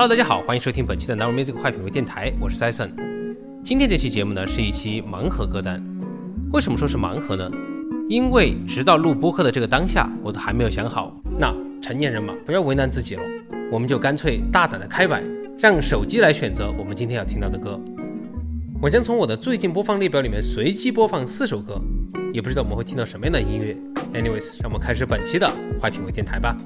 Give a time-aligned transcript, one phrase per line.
[0.00, 2.88] Hello，大家好，欢迎收听本期的 Now Music 快品味电台，我是 Sison。
[3.62, 5.78] 今天这期节目呢是一期盲盒歌单。
[6.54, 7.50] 为什么说是盲盒呢？
[8.08, 11.14] 因为直到录播客的这个当下，我都还没有想好。
[11.38, 13.22] 那成年人嘛，不要为难自己了，
[13.70, 15.22] 我们就干脆大胆的开摆，
[15.58, 17.78] 让手机来选择我们今天要听到的歌。
[18.80, 21.78] 我将从我的最近播放列表里面随机播放四首歌，
[22.32, 23.76] 也不知道我们会听到什么样的音乐。
[24.14, 25.46] Anyways，让我们开始本期的
[25.78, 26.56] 坏品味电台吧。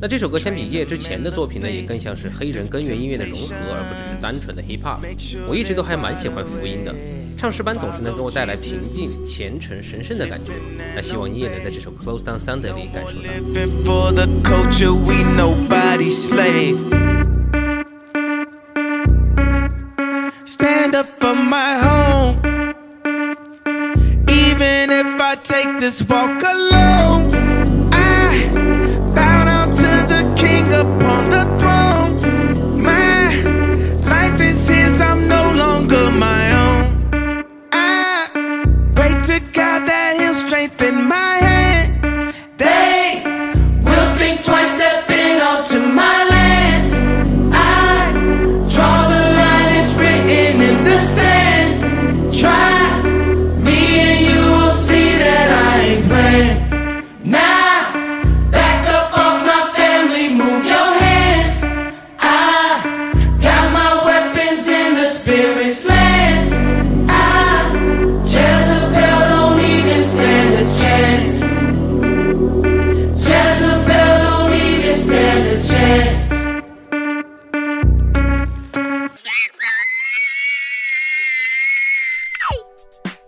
[0.00, 5.00] 那这首歌相比叶之前的作品呢，也更像是黑人根源音乐的融合，而不只是单纯的 Hip Hop。
[5.46, 6.94] 我一直都还蛮喜欢福音的，
[7.36, 10.52] 唱诗班总是能给我带来平静、虔诚、神圣的感觉。
[10.94, 13.28] 那希望你也能在这首 Close Down Sunday 里感受到。
[25.48, 26.75] Take this walk alone,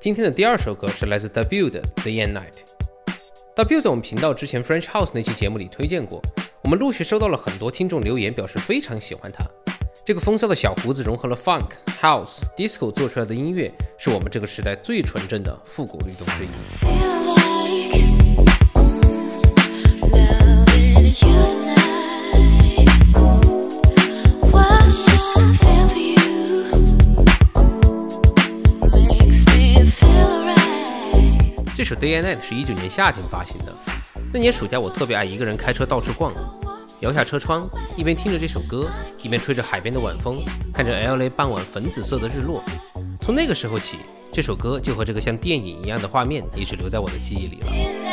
[0.08, 2.64] 今天的第二首歌是来自 Debut 的《Day and Night》。
[3.62, 6.22] Debut 在我们频道之前 French House 那期节目里推荐过，
[6.62, 9.44] 我们陆续收到了很多听众留言，表示非常喜欢他。
[10.06, 16.48] 这个风骚的小胡子融合了 Funk、House、Disco 做出来的音乐，是我们这个时代最纯正的复古律动之一。
[31.88, 31.94] Right.
[31.94, 33.74] 这首《Day and Night》是一九年夏天发行的。
[34.32, 36.34] 那年暑假，我特别爱一个人开车到处逛，
[37.00, 37.66] 摇下车窗，
[37.96, 38.90] 一边听着这首歌，
[39.22, 42.62] 一边吹着海边的晚风，看着 LA 傍晚粉紫色的日落。
[43.20, 43.98] 从那个时候起，
[44.30, 48.07] 这首歌就和这个像电影一样的画面一直留在我的记忆里了。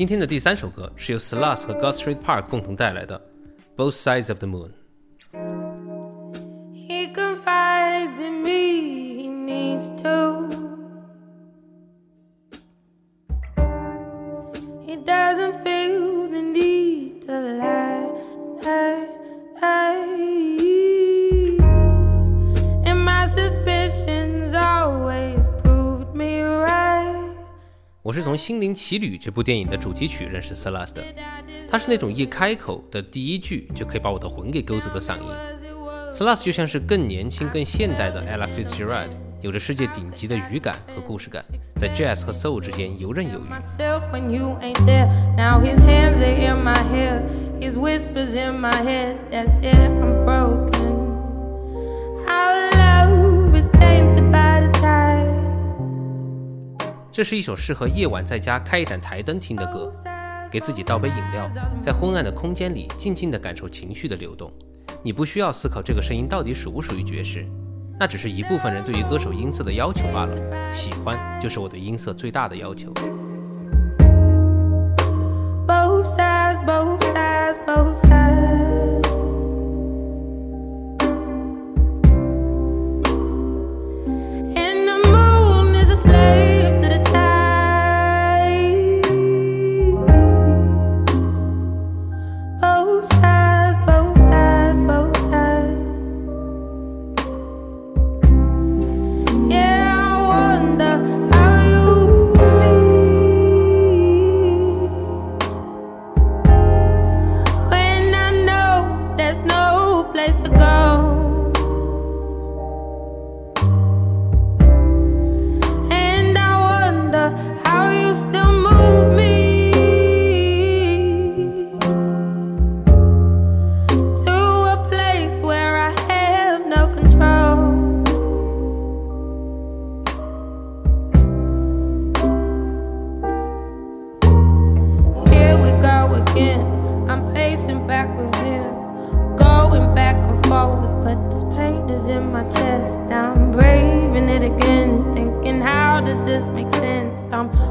[0.00, 3.20] 今天的第三首歌是由 Sluts 和 God Street Park 共同带来的《
[3.76, 4.68] Both Sides of the Moon》。
[28.41, 31.03] 心灵奇旅》这部电影的主题曲认识 Sluts 的，
[31.69, 35.25] 它是那种一开口的第一句就可以把我的魂给勾走的嗓音。
[36.11, 39.11] Sluts 就像是更年轻、更现代的 Ella Fitzgerald，
[39.41, 41.45] 有着世界顶级的语感和故事感，
[41.77, 43.43] 在 Jazz 和 Soul 之间游刃有余。
[57.11, 59.91] 这是一首适合夜晚在家开一盏台灯听的歌，
[60.49, 64.49] 给自己倒杯饮料，在昏暗的空间里静静地感受情绪的流动。
[65.03, 67.45] 你不需要思考这个声音到底属不属于爵士，
[67.99, 70.71] 那只是一部分人对于歌手音色的要求罢了。
[70.71, 72.93] 喜欢就是我对音色最大的要求。
[75.67, 78.20] Both sides, both sides, both sides.
[147.33, 147.70] I'm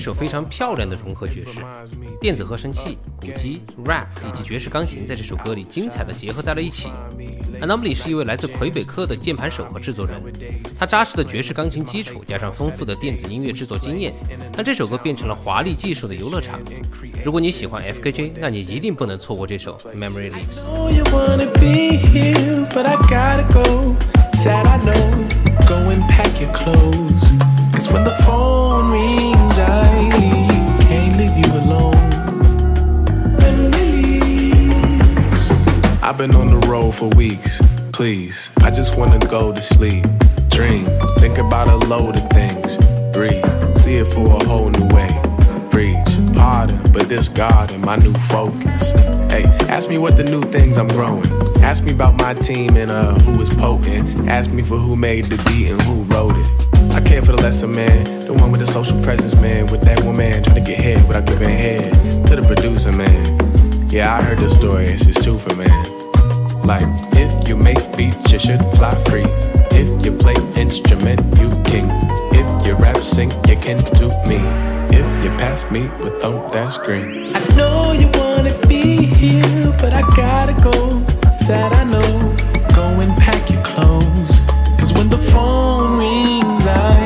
[0.00, 1.58] 一首非常漂亮的融合爵士，
[2.18, 6.88] 电子合成器、鼓机、rap 以及爵士钢琴在这首歌里精彩的结合在了一起。
[7.60, 10.18] Anomaly 是一位来自魁北克的键盘手和制作人，
[10.78, 14.14] 他扎实的爵士钢琴基础加上丰富的电子音乐制作经验，
[14.54, 16.58] 让这首歌变成了华丽技术的游乐场。
[17.22, 20.64] 如果你喜欢 FKJ，那你一定不能错过这首 Memory Lives。
[36.20, 37.62] Been on the road for weeks.
[37.92, 40.04] Please, I just wanna go to sleep.
[40.50, 40.84] Dream,
[41.16, 42.76] think about a load of things.
[43.14, 43.42] Breathe,
[43.78, 45.08] see it for a whole new way.
[45.70, 48.90] Preach, pardon, but this God and my new focus.
[49.32, 51.24] Hey, ask me what the new things I'm growing.
[51.62, 54.28] Ask me about my team and uh who was poking.
[54.28, 56.92] Ask me for who made the beat and who wrote it.
[56.92, 60.04] I care for the lesser man, the one with the social presence, man, with that
[60.04, 61.94] woman trying to get head without giving head
[62.26, 63.88] to the producer, man.
[63.88, 65.89] Yeah, I heard the story, it's just true for man.
[66.64, 66.86] Like,
[67.16, 69.24] if you make beats, you should fly free.
[69.70, 71.88] If you play instrument, you king.
[72.32, 74.40] If you rap, sing, you can do me.
[74.96, 77.34] If you pass me with on that screen.
[77.34, 81.04] I know you wanna be here, but I gotta go.
[81.38, 82.36] Sad I know.
[82.74, 84.40] Go and pack your clothes.
[84.78, 86.99] Cause when the phone rings, I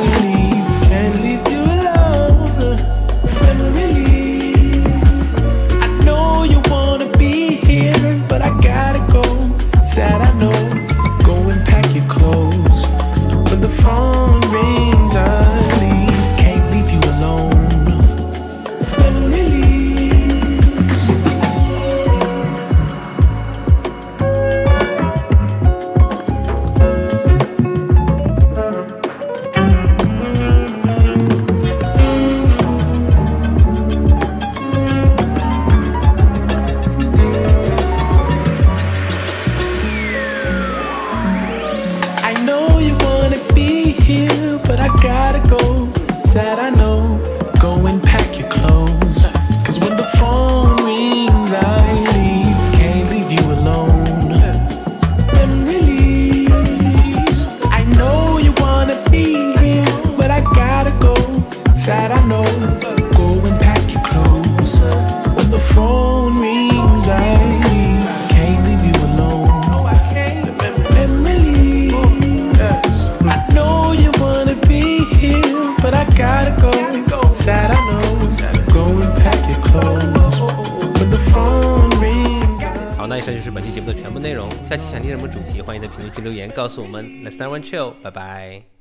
[85.28, 87.04] 主题，欢迎在评论区留言告诉我们。
[87.24, 88.73] Let's start one chill，拜拜。